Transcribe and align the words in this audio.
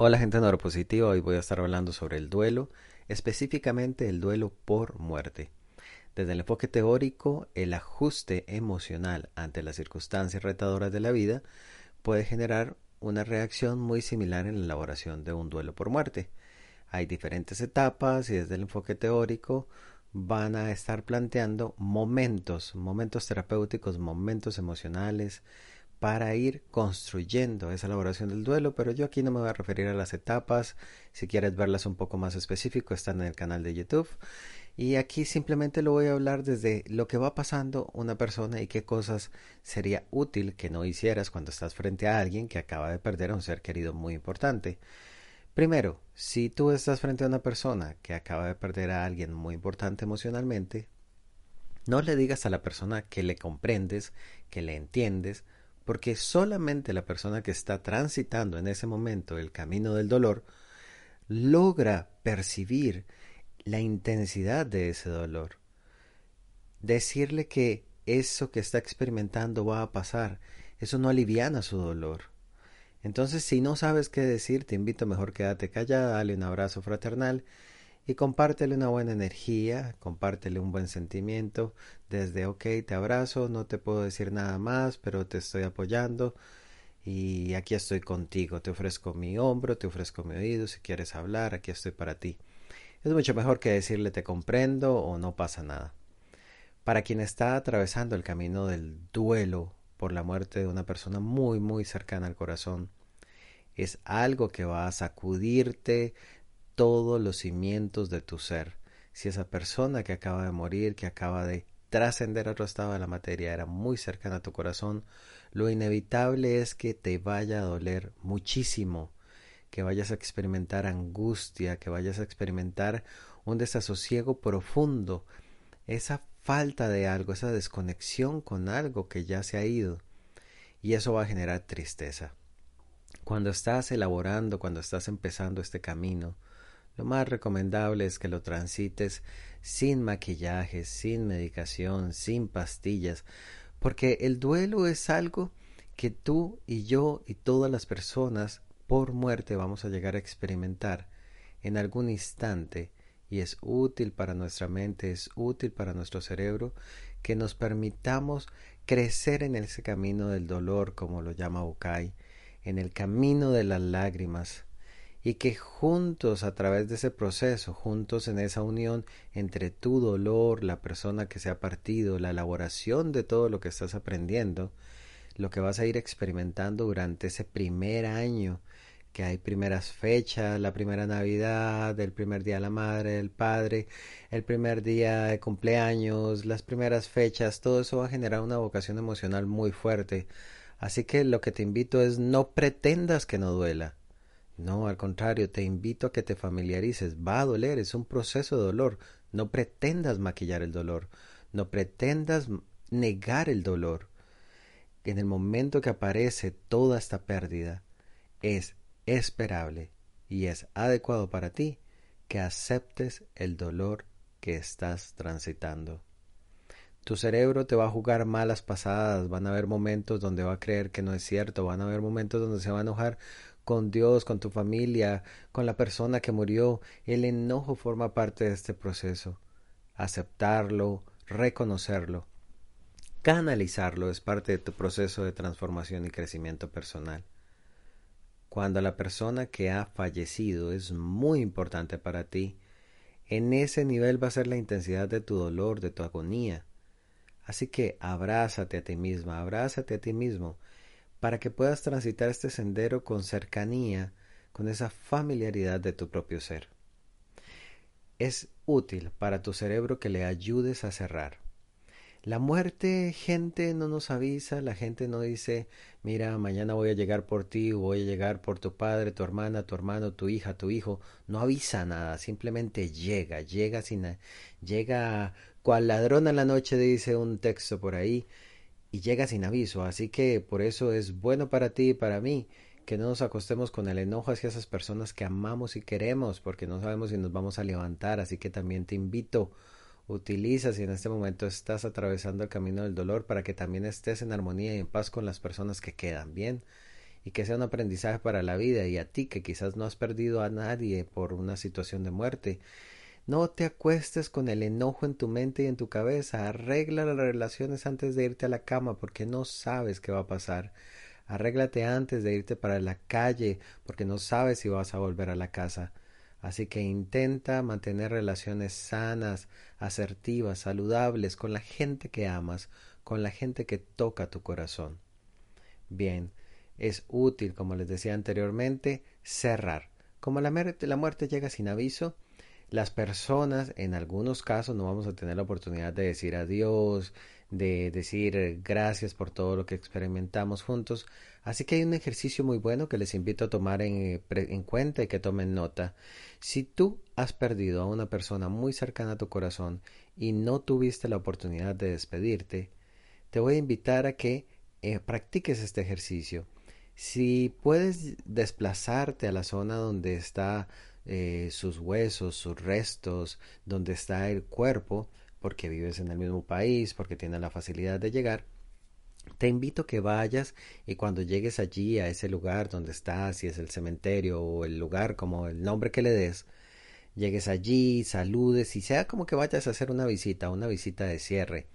Hola 0.00 0.16
gente 0.16 0.40
neuropositiva, 0.40 1.08
hoy 1.08 1.18
voy 1.18 1.34
a 1.34 1.40
estar 1.40 1.58
hablando 1.58 1.90
sobre 1.92 2.18
el 2.18 2.30
duelo, 2.30 2.70
específicamente 3.08 4.08
el 4.08 4.20
duelo 4.20 4.52
por 4.64 4.96
muerte. 5.00 5.50
Desde 6.14 6.34
el 6.34 6.38
enfoque 6.38 6.68
teórico, 6.68 7.48
el 7.56 7.74
ajuste 7.74 8.44
emocional 8.46 9.28
ante 9.34 9.60
las 9.60 9.74
circunstancias 9.74 10.44
retadoras 10.44 10.92
de 10.92 11.00
la 11.00 11.10
vida 11.10 11.42
puede 12.02 12.24
generar 12.24 12.76
una 13.00 13.24
reacción 13.24 13.80
muy 13.80 14.00
similar 14.00 14.46
en 14.46 14.60
la 14.60 14.66
elaboración 14.66 15.24
de 15.24 15.32
un 15.32 15.50
duelo 15.50 15.74
por 15.74 15.90
muerte. 15.90 16.30
Hay 16.90 17.06
diferentes 17.06 17.60
etapas 17.60 18.30
y 18.30 18.34
desde 18.34 18.54
el 18.54 18.60
enfoque 18.62 18.94
teórico 18.94 19.66
van 20.12 20.54
a 20.54 20.70
estar 20.70 21.02
planteando 21.02 21.74
momentos, 21.76 22.76
momentos 22.76 23.26
terapéuticos, 23.26 23.98
momentos 23.98 24.58
emocionales, 24.58 25.42
para 25.98 26.34
ir 26.34 26.62
construyendo 26.70 27.72
esa 27.72 27.86
elaboración 27.86 28.28
del 28.28 28.44
duelo, 28.44 28.74
pero 28.74 28.92
yo 28.92 29.04
aquí 29.04 29.22
no 29.22 29.30
me 29.30 29.40
voy 29.40 29.48
a 29.48 29.52
referir 29.52 29.88
a 29.88 29.94
las 29.94 30.14
etapas, 30.14 30.76
si 31.12 31.26
quieres 31.26 31.56
verlas 31.56 31.86
un 31.86 31.96
poco 31.96 32.18
más 32.18 32.34
específico 32.36 32.94
están 32.94 33.20
en 33.20 33.28
el 33.28 33.34
canal 33.34 33.62
de 33.62 33.74
YouTube 33.74 34.08
y 34.78 34.94
aquí 34.94 35.24
simplemente 35.24 35.82
lo 35.82 35.90
voy 35.90 36.06
a 36.06 36.12
hablar 36.12 36.44
desde 36.44 36.84
lo 36.86 37.08
que 37.08 37.18
va 37.18 37.34
pasando 37.34 37.90
una 37.94 38.16
persona 38.16 38.62
y 38.62 38.68
qué 38.68 38.84
cosas 38.84 39.32
sería 39.64 40.04
útil 40.12 40.54
que 40.54 40.70
no 40.70 40.84
hicieras 40.84 41.32
cuando 41.32 41.50
estás 41.50 41.74
frente 41.74 42.06
a 42.06 42.20
alguien 42.20 42.46
que 42.46 42.60
acaba 42.60 42.88
de 42.92 43.00
perder 43.00 43.32
a 43.32 43.34
un 43.34 43.42
ser 43.42 43.60
querido 43.60 43.92
muy 43.92 44.14
importante. 44.14 44.78
Primero, 45.52 46.00
si 46.14 46.48
tú 46.48 46.70
estás 46.70 47.00
frente 47.00 47.24
a 47.24 47.26
una 47.26 47.40
persona 47.40 47.96
que 48.02 48.14
acaba 48.14 48.46
de 48.46 48.54
perder 48.54 48.92
a 48.92 49.04
alguien 49.04 49.34
muy 49.34 49.56
importante 49.56 50.04
emocionalmente, 50.04 50.86
no 51.86 52.00
le 52.00 52.14
digas 52.14 52.46
a 52.46 52.50
la 52.50 52.62
persona 52.62 53.02
que 53.02 53.24
le 53.24 53.34
comprendes, 53.34 54.12
que 54.48 54.62
le 54.62 54.76
entiendes, 54.76 55.42
porque 55.88 56.16
solamente 56.16 56.92
la 56.92 57.06
persona 57.06 57.42
que 57.42 57.50
está 57.50 57.82
transitando 57.82 58.58
en 58.58 58.68
ese 58.68 58.86
momento 58.86 59.38
el 59.38 59.52
camino 59.52 59.94
del 59.94 60.06
dolor 60.06 60.44
logra 61.28 62.10
percibir 62.22 63.06
la 63.64 63.80
intensidad 63.80 64.66
de 64.66 64.90
ese 64.90 65.08
dolor. 65.08 65.52
Decirle 66.82 67.48
que 67.48 67.86
eso 68.04 68.50
que 68.50 68.60
está 68.60 68.76
experimentando 68.76 69.64
va 69.64 69.80
a 69.80 69.90
pasar, 69.90 70.40
eso 70.78 70.98
no 70.98 71.08
aliviana 71.08 71.62
su 71.62 71.78
dolor. 71.78 72.24
Entonces, 73.02 73.42
si 73.42 73.62
no 73.62 73.74
sabes 73.74 74.10
qué 74.10 74.20
decir, 74.20 74.64
te 74.64 74.74
invito 74.74 75.06
mejor 75.06 75.32
quédate 75.32 75.70
callada, 75.70 76.16
dale 76.16 76.34
un 76.34 76.42
abrazo 76.42 76.82
fraternal 76.82 77.44
y 78.08 78.14
compártele 78.14 78.74
una 78.74 78.88
buena 78.88 79.12
energía, 79.12 79.94
compártele 80.00 80.60
un 80.60 80.72
buen 80.72 80.88
sentimiento, 80.88 81.74
desde 82.08 82.46
ok, 82.46 82.64
te 82.86 82.94
abrazo, 82.94 83.50
no 83.50 83.66
te 83.66 83.76
puedo 83.76 84.02
decir 84.02 84.32
nada 84.32 84.56
más, 84.58 84.96
pero 84.96 85.26
te 85.26 85.36
estoy 85.36 85.62
apoyando 85.64 86.34
y 87.04 87.52
aquí 87.52 87.74
estoy 87.74 88.00
contigo, 88.00 88.62
te 88.62 88.70
ofrezco 88.70 89.12
mi 89.12 89.36
hombro, 89.38 89.76
te 89.76 89.86
ofrezco 89.88 90.24
mi 90.24 90.36
oído, 90.36 90.66
si 90.68 90.80
quieres 90.80 91.14
hablar, 91.14 91.54
aquí 91.54 91.70
estoy 91.70 91.92
para 91.92 92.14
ti. 92.14 92.38
Es 93.04 93.12
mucho 93.12 93.34
mejor 93.34 93.60
que 93.60 93.72
decirle 93.72 94.10
te 94.10 94.24
comprendo 94.24 94.96
o 94.96 95.18
no 95.18 95.36
pasa 95.36 95.62
nada. 95.62 95.92
Para 96.84 97.02
quien 97.02 97.20
está 97.20 97.56
atravesando 97.56 98.16
el 98.16 98.22
camino 98.22 98.66
del 98.66 99.00
duelo 99.12 99.74
por 99.98 100.12
la 100.12 100.22
muerte 100.22 100.60
de 100.60 100.66
una 100.66 100.86
persona 100.86 101.20
muy 101.20 101.60
muy 101.60 101.84
cercana 101.84 102.26
al 102.26 102.36
corazón, 102.36 102.88
es 103.78 103.98
algo 104.04 104.48
que 104.48 104.64
va 104.64 104.86
a 104.86 104.92
sacudirte, 104.92 106.14
todos 106.78 107.20
los 107.20 107.38
cimientos 107.38 108.08
de 108.08 108.20
tu 108.20 108.38
ser. 108.38 108.76
Si 109.12 109.28
esa 109.28 109.48
persona 109.48 110.04
que 110.04 110.12
acaba 110.12 110.44
de 110.44 110.52
morir, 110.52 110.94
que 110.94 111.06
acaba 111.06 111.44
de 111.44 111.66
trascender 111.90 112.46
a 112.46 112.52
otro 112.52 112.64
estado 112.64 112.92
de 112.92 113.00
la 113.00 113.08
materia, 113.08 113.52
era 113.52 113.66
muy 113.66 113.96
cercana 113.96 114.36
a 114.36 114.42
tu 114.42 114.52
corazón, 114.52 115.02
lo 115.50 115.68
inevitable 115.68 116.60
es 116.60 116.76
que 116.76 116.94
te 116.94 117.18
vaya 117.18 117.58
a 117.58 117.64
doler 117.64 118.12
muchísimo, 118.22 119.10
que 119.70 119.82
vayas 119.82 120.12
a 120.12 120.14
experimentar 120.14 120.86
angustia, 120.86 121.80
que 121.80 121.90
vayas 121.90 122.20
a 122.20 122.22
experimentar 122.22 123.02
un 123.44 123.58
desasosiego 123.58 124.40
profundo, 124.40 125.26
esa 125.88 126.22
falta 126.44 126.88
de 126.88 127.08
algo, 127.08 127.32
esa 127.32 127.50
desconexión 127.50 128.40
con 128.40 128.68
algo 128.68 129.08
que 129.08 129.24
ya 129.24 129.42
se 129.42 129.56
ha 129.56 129.64
ido. 129.64 129.98
Y 130.80 130.92
eso 130.92 131.12
va 131.12 131.22
a 131.22 131.26
generar 131.26 131.58
tristeza. 131.58 132.34
Cuando 133.24 133.50
estás 133.50 133.90
elaborando, 133.90 134.60
cuando 134.60 134.78
estás 134.78 135.08
empezando 135.08 135.60
este 135.60 135.80
camino, 135.80 136.36
lo 136.98 137.04
más 137.04 137.28
recomendable 137.28 138.04
es 138.04 138.18
que 138.18 138.26
lo 138.28 138.42
transites 138.42 139.22
sin 139.62 140.02
maquillaje, 140.02 140.84
sin 140.84 141.28
medicación, 141.28 142.12
sin 142.12 142.48
pastillas, 142.48 143.24
porque 143.78 144.18
el 144.22 144.40
duelo 144.40 144.88
es 144.88 145.08
algo 145.08 145.52
que 145.94 146.10
tú 146.10 146.58
y 146.66 146.84
yo 146.84 147.22
y 147.26 147.34
todas 147.34 147.70
las 147.70 147.86
personas 147.86 148.62
por 148.88 149.12
muerte 149.12 149.54
vamos 149.54 149.84
a 149.84 149.88
llegar 149.88 150.16
a 150.16 150.18
experimentar 150.18 151.08
en 151.62 151.76
algún 151.76 152.10
instante 152.10 152.90
y 153.30 153.40
es 153.40 153.58
útil 153.60 154.10
para 154.10 154.34
nuestra 154.34 154.66
mente, 154.68 155.12
es 155.12 155.30
útil 155.36 155.70
para 155.70 155.94
nuestro 155.94 156.20
cerebro 156.20 156.74
que 157.22 157.36
nos 157.36 157.54
permitamos 157.54 158.48
crecer 158.86 159.44
en 159.44 159.54
ese 159.54 159.82
camino 159.82 160.28
del 160.30 160.48
dolor, 160.48 160.94
como 160.94 161.22
lo 161.22 161.30
llama 161.30 161.62
Bukai, 161.62 162.12
en 162.64 162.78
el 162.78 162.92
camino 162.92 163.52
de 163.52 163.64
las 163.64 163.80
lágrimas, 163.80 164.64
y 165.22 165.34
que 165.34 165.54
juntos 165.54 166.42
a 166.44 166.54
través 166.54 166.88
de 166.88 166.94
ese 166.94 167.10
proceso, 167.10 167.74
juntos 167.74 168.28
en 168.28 168.38
esa 168.38 168.62
unión 168.62 169.04
entre 169.32 169.70
tu 169.70 170.00
dolor, 170.00 170.64
la 170.64 170.80
persona 170.80 171.28
que 171.28 171.38
se 171.38 171.50
ha 171.50 171.60
partido, 171.60 172.18
la 172.18 172.30
elaboración 172.30 173.12
de 173.12 173.24
todo 173.24 173.48
lo 173.48 173.60
que 173.60 173.68
estás 173.68 173.94
aprendiendo, 173.94 174.72
lo 175.36 175.50
que 175.50 175.60
vas 175.60 175.80
a 175.80 175.86
ir 175.86 175.96
experimentando 175.96 176.84
durante 176.84 177.28
ese 177.28 177.44
primer 177.44 178.06
año, 178.06 178.60
que 179.12 179.24
hay 179.24 179.38
primeras 179.38 179.92
fechas, 179.92 180.60
la 180.60 180.72
primera 180.72 181.06
Navidad, 181.06 181.98
el 182.00 182.12
primer 182.12 182.44
día 182.44 182.56
de 182.56 182.60
la 182.60 182.70
madre, 182.70 183.12
del 183.12 183.30
padre, 183.30 183.88
el 184.30 184.44
primer 184.44 184.82
día 184.82 185.24
de 185.24 185.40
cumpleaños, 185.40 186.44
las 186.46 186.62
primeras 186.62 187.08
fechas, 187.08 187.60
todo 187.60 187.80
eso 187.80 187.98
va 187.98 188.06
a 188.06 188.08
generar 188.10 188.42
una 188.42 188.58
vocación 188.58 188.98
emocional 188.98 189.46
muy 189.46 189.72
fuerte. 189.72 190.28
Así 190.78 191.04
que 191.04 191.24
lo 191.24 191.40
que 191.40 191.52
te 191.52 191.62
invito 191.62 192.02
es 192.02 192.18
no 192.18 192.50
pretendas 192.52 193.26
que 193.26 193.38
no 193.38 193.52
duela 193.52 193.97
no, 194.58 194.88
al 194.88 194.96
contrario, 194.96 195.50
te 195.50 195.62
invito 195.62 196.08
a 196.08 196.12
que 196.12 196.24
te 196.24 196.34
familiarices. 196.34 197.16
Va 197.16 197.40
a 197.40 197.44
doler, 197.44 197.78
es 197.78 197.94
un 197.94 198.04
proceso 198.04 198.56
de 198.56 198.64
dolor. 198.64 198.98
No 199.30 199.50
pretendas 199.52 200.18
maquillar 200.18 200.62
el 200.62 200.72
dolor. 200.72 201.08
No 201.52 201.70
pretendas 201.70 202.48
negar 202.90 203.48
el 203.48 203.62
dolor. 203.62 204.08
En 205.04 205.18
el 205.18 205.26
momento 205.26 205.80
que 205.80 205.90
aparece 205.90 206.50
toda 206.50 206.98
esta 206.98 207.24
pérdida, 207.24 207.84
es 208.42 208.74
esperable 209.06 209.92
y 210.28 210.46
es 210.46 210.66
adecuado 210.74 211.30
para 211.30 211.50
ti 211.50 211.78
que 212.26 212.40
aceptes 212.40 213.24
el 213.36 213.56
dolor 213.56 214.06
que 214.40 214.56
estás 214.56 215.14
transitando. 215.14 216.02
Tu 217.04 217.16
cerebro 217.16 217.64
te 217.66 217.76
va 217.76 217.86
a 217.86 217.90
jugar 217.90 218.26
malas 218.26 218.60
pasadas, 218.60 219.28
van 219.28 219.46
a 219.46 219.50
haber 219.50 219.66
momentos 219.66 220.20
donde 220.20 220.42
va 220.42 220.54
a 220.54 220.60
creer 220.60 220.90
que 220.90 221.00
no 221.00 221.14
es 221.14 221.22
cierto, 221.24 221.64
van 221.64 221.80
a 221.80 221.84
haber 221.84 222.02
momentos 222.02 222.40
donde 222.40 222.60
se 222.60 222.70
va 222.70 222.78
a 222.78 222.82
enojar 222.82 223.18
con 223.68 223.90
Dios, 223.90 224.24
con 224.24 224.40
tu 224.40 224.48
familia, 224.48 225.24
con 225.52 225.66
la 225.66 225.76
persona 225.76 226.20
que 226.20 226.32
murió. 226.32 226.80
El 227.04 227.26
enojo 227.26 227.76
forma 227.76 228.14
parte 228.14 228.44
de 228.44 228.54
este 228.54 228.72
proceso. 228.72 229.38
Aceptarlo, 229.94 231.04
reconocerlo, 231.26 232.26
canalizarlo 233.20 234.08
es 234.08 234.22
parte 234.22 234.52
de 234.52 234.58
tu 234.58 234.72
proceso 234.72 235.22
de 235.22 235.32
transformación 235.32 236.06
y 236.06 236.10
crecimiento 236.10 236.70
personal. 236.70 237.24
Cuando 238.48 238.80
la 238.80 238.96
persona 238.96 239.44
que 239.44 239.70
ha 239.70 239.84
fallecido 239.84 240.72
es 240.72 240.92
muy 240.92 241.42
importante 241.42 241.98
para 241.98 242.24
ti, 242.24 242.56
en 243.26 243.52
ese 243.52 243.84
nivel 243.84 244.22
va 244.22 244.28
a 244.28 244.30
ser 244.30 244.46
la 244.46 244.56
intensidad 244.56 245.10
de 245.10 245.20
tu 245.20 245.36
dolor, 245.36 245.80
de 245.80 245.90
tu 245.90 246.04
agonía. 246.04 246.64
Así 247.44 247.66
que 247.66 247.98
abrázate 248.00 248.78
a 248.78 248.84
ti 248.84 248.96
misma, 248.96 249.40
abrázate 249.40 249.96
a 249.96 250.00
ti 250.00 250.14
mismo 250.14 250.56
para 251.20 251.40
que 251.40 251.50
puedas 251.50 251.82
transitar 251.82 252.28
este 252.28 252.50
sendero 252.50 253.04
con 253.04 253.22
cercanía, 253.22 254.12
con 254.52 254.68
esa 254.68 254.90
familiaridad 254.90 255.80
de 255.80 255.92
tu 255.92 256.08
propio 256.08 256.40
ser. 256.40 256.68
Es 258.18 258.48
útil 258.66 259.10
para 259.18 259.42
tu 259.42 259.52
cerebro 259.52 260.00
que 260.00 260.08
le 260.08 260.24
ayudes 260.24 260.84
a 260.84 260.92
cerrar. 260.92 261.38
La 262.24 262.40
muerte, 262.40 263.12
gente 263.12 263.72
no 263.74 263.88
nos 263.88 264.10
avisa, 264.10 264.60
la 264.60 264.74
gente 264.74 265.06
no 265.06 265.20
dice, 265.20 265.68
mira, 266.02 266.36
mañana 266.36 266.74
voy 266.74 266.90
a 266.90 266.94
llegar 266.94 267.26
por 267.26 267.44
ti, 267.44 267.72
voy 267.72 268.02
a 268.02 268.04
llegar 268.04 268.42
por 268.42 268.58
tu 268.58 268.76
padre, 268.76 269.12
tu 269.12 269.22
hermana, 269.22 269.62
tu 269.62 269.76
hermano, 269.76 270.12
tu 270.12 270.28
hija, 270.28 270.54
tu 270.54 270.70
hijo. 270.70 271.00
No 271.28 271.38
avisa 271.40 271.86
nada, 271.86 272.18
simplemente 272.18 272.90
llega, 272.90 273.40
llega 273.40 273.82
sin, 273.82 274.18
llega 274.60 275.32
cual 275.62 275.86
ladrón 275.86 276.26
a 276.26 276.32
la 276.32 276.44
noche, 276.44 276.76
dice 276.76 277.16
un 277.16 277.38
texto 277.38 277.80
por 277.80 277.94
ahí, 277.94 278.26
y 278.90 279.00
llega 279.00 279.26
sin 279.26 279.44
aviso, 279.44 279.82
así 279.82 280.08
que 280.08 280.40
por 280.40 280.62
eso 280.62 280.92
es 280.92 281.20
bueno 281.20 281.50
para 281.50 281.70
ti 281.70 281.90
y 281.90 281.94
para 281.94 282.20
mí 282.20 282.48
que 282.86 282.96
no 282.96 283.08
nos 283.08 283.20
acostemos 283.20 283.70
con 283.70 283.86
el 283.88 283.98
enojo 283.98 284.30
hacia 284.30 284.48
esas 284.48 284.66
personas 284.66 285.12
que 285.12 285.26
amamos 285.26 285.76
y 285.76 285.82
queremos, 285.82 286.40
porque 286.40 286.66
no 286.66 286.80
sabemos 286.80 287.10
si 287.10 287.18
nos 287.18 287.30
vamos 287.32 287.58
a 287.58 287.64
levantar, 287.64 288.18
así 288.18 288.38
que 288.38 288.48
también 288.48 288.86
te 288.86 288.94
invito, 288.94 289.50
utiliza 290.06 290.72
si 290.72 290.84
en 290.84 290.90
este 290.90 291.10
momento 291.10 291.46
estás 291.46 291.84
atravesando 291.84 292.44
el 292.44 292.48
camino 292.48 292.84
del 292.84 292.94
dolor 292.94 293.26
para 293.26 293.42
que 293.42 293.52
también 293.52 293.84
estés 293.84 294.22
en 294.22 294.32
armonía 294.32 294.74
y 294.74 294.78
en 294.78 294.86
paz 294.86 295.10
con 295.10 295.26
las 295.26 295.38
personas 295.38 295.82
que 295.82 295.92
quedan, 295.94 296.32
bien, 296.32 296.62
y 297.24 297.32
que 297.32 297.44
sea 297.44 297.56
un 297.56 297.62
aprendizaje 297.62 298.20
para 298.20 298.42
la 298.42 298.56
vida 298.56 298.86
y 298.86 298.96
a 298.96 299.10
ti 299.10 299.26
que 299.26 299.42
quizás 299.42 299.76
no 299.76 299.84
has 299.84 299.96
perdido 299.96 300.40
a 300.40 300.48
nadie 300.48 301.04
por 301.04 301.34
una 301.34 301.58
situación 301.58 302.04
de 302.04 302.10
muerte. 302.10 302.58
No 303.28 303.50
te 303.50 303.66
acuestes 303.66 304.30
con 304.30 304.48
el 304.48 304.62
enojo 304.62 305.04
en 305.04 305.14
tu 305.14 305.28
mente 305.28 305.64
y 305.64 305.66
en 305.66 305.76
tu 305.76 305.90
cabeza. 305.90 306.48
Arregla 306.48 307.04
las 307.04 307.18
relaciones 307.18 307.84
antes 307.84 308.16
de 308.16 308.24
irte 308.24 308.46
a 308.46 308.48
la 308.48 308.60
cama 308.60 308.98
porque 308.98 309.26
no 309.26 309.44
sabes 309.44 310.00
qué 310.00 310.12
va 310.12 310.20
a 310.20 310.26
pasar. 310.26 310.72
Arréglate 311.26 311.84
antes 311.84 312.24
de 312.24 312.32
irte 312.32 312.56
para 312.56 312.80
la 312.80 312.96
calle 312.96 313.58
porque 313.84 314.06
no 314.06 314.16
sabes 314.16 314.60
si 314.60 314.70
vas 314.70 314.94
a 314.94 314.98
volver 314.98 315.28
a 315.28 315.36
la 315.36 315.50
casa. 315.50 315.92
Así 316.40 316.68
que 316.68 316.80
intenta 316.80 317.60
mantener 317.62 318.12
relaciones 318.12 318.72
sanas, 318.72 319.48
asertivas, 319.78 320.60
saludables 320.60 321.36
con 321.36 321.52
la 321.52 321.60
gente 321.60 322.08
que 322.08 322.26
amas, 322.28 322.70
con 323.04 323.22
la 323.22 323.30
gente 323.30 323.66
que 323.66 323.76
toca 323.76 324.30
tu 324.30 324.42
corazón. 324.42 325.00
Bien, 325.90 326.32
es 326.78 327.04
útil, 327.08 327.54
como 327.54 327.74
les 327.74 327.88
decía 327.88 328.14
anteriormente, 328.14 329.04
cerrar. 329.22 329.90
Como 330.18 330.40
la, 330.40 330.50
la 330.50 330.96
muerte 330.96 331.28
llega 331.28 331.50
sin 331.50 331.68
aviso, 331.68 332.16
las 332.70 332.90
personas 332.90 333.72
en 333.76 333.94
algunos 333.94 334.42
casos 334.42 334.76
no 334.76 334.84
vamos 334.84 335.06
a 335.06 335.14
tener 335.14 335.36
la 335.36 335.42
oportunidad 335.42 335.92
de 335.92 336.04
decir 336.04 336.36
adiós, 336.36 337.12
de 337.50 337.90
decir 337.90 338.60
gracias 338.62 339.14
por 339.14 339.30
todo 339.30 339.56
lo 339.56 339.66
que 339.66 339.74
experimentamos 339.74 340.62
juntos. 340.62 341.06
Así 341.44 341.64
que 341.64 341.76
hay 341.76 341.84
un 341.84 341.94
ejercicio 341.94 342.44
muy 342.44 342.58
bueno 342.58 342.88
que 342.88 342.98
les 342.98 343.14
invito 343.14 343.46
a 343.46 343.50
tomar 343.50 343.80
en, 343.80 344.22
en, 344.28 344.62
cuenta 344.62 345.02
y 345.02 345.06
que 345.06 345.18
tomen 345.18 345.54
nota. 345.54 345.94
Si 346.40 346.62
tú 346.62 346.98
has 347.16 347.32
perdido 347.32 347.82
a 347.82 347.86
una 347.86 348.10
persona 348.10 348.48
muy 348.48 348.72
cercana 348.72 349.12
a 349.12 349.18
tu 349.18 349.28
corazón 349.28 349.80
y 350.16 350.32
no 350.32 350.60
tuviste 350.60 351.08
la 351.08 351.16
oportunidad 351.16 351.74
de 351.74 351.92
despedirte, 351.92 352.70
te 353.30 353.40
voy 353.40 353.54
a 353.54 353.58
invitar 353.58 354.06
a 354.06 354.12
que 354.12 354.46
eh, 354.82 355.00
practiques 355.00 355.60
este 355.60 355.80
ejercicio. 355.80 356.44
Si 356.94 357.54
puedes 357.62 358.16
desplazarte 358.24 359.28
a 359.28 359.32
la 359.32 359.44
zona 359.44 359.76
donde 359.76 360.16
está 360.16 360.68
eh, 361.06 361.48
sus 361.52 361.78
huesos, 361.78 362.36
sus 362.36 362.60
restos, 362.60 363.38
donde 363.64 363.92
está 363.92 364.30
el 364.30 364.44
cuerpo, 364.44 365.08
porque 365.40 365.68
vives 365.68 366.00
en 366.00 366.10
el 366.10 366.18
mismo 366.18 366.44
país, 366.44 366.94
porque 366.94 367.16
tienes 367.16 367.40
la 367.40 367.50
facilidad 367.50 368.00
de 368.00 368.10
llegar, 368.10 368.44
te 369.36 369.48
invito 369.48 369.82
a 369.82 369.86
que 369.86 370.00
vayas 370.00 370.54
y 370.86 370.96
cuando 370.96 371.22
llegues 371.22 371.58
allí 371.58 371.98
a 371.98 372.08
ese 372.08 372.28
lugar 372.28 372.68
donde 372.68 372.92
está, 372.92 373.32
si 373.32 373.46
es 373.46 373.58
el 373.58 373.70
cementerio 373.70 374.40
o 374.42 374.64
el 374.64 374.78
lugar 374.78 375.16
como 375.16 375.48
el 375.48 375.62
nombre 375.62 375.90
que 375.90 376.02
le 376.02 376.10
des, 376.10 376.46
llegues 377.14 377.48
allí, 377.48 378.04
saludes 378.04 378.76
y 378.76 378.80
sea 378.80 379.06
como 379.06 379.26
que 379.26 379.36
vayas 379.36 379.66
a 379.66 379.70
hacer 379.70 379.90
una 379.90 380.06
visita, 380.06 380.50
una 380.50 380.66
visita 380.66 381.04
de 381.04 381.18
cierre. 381.18 381.66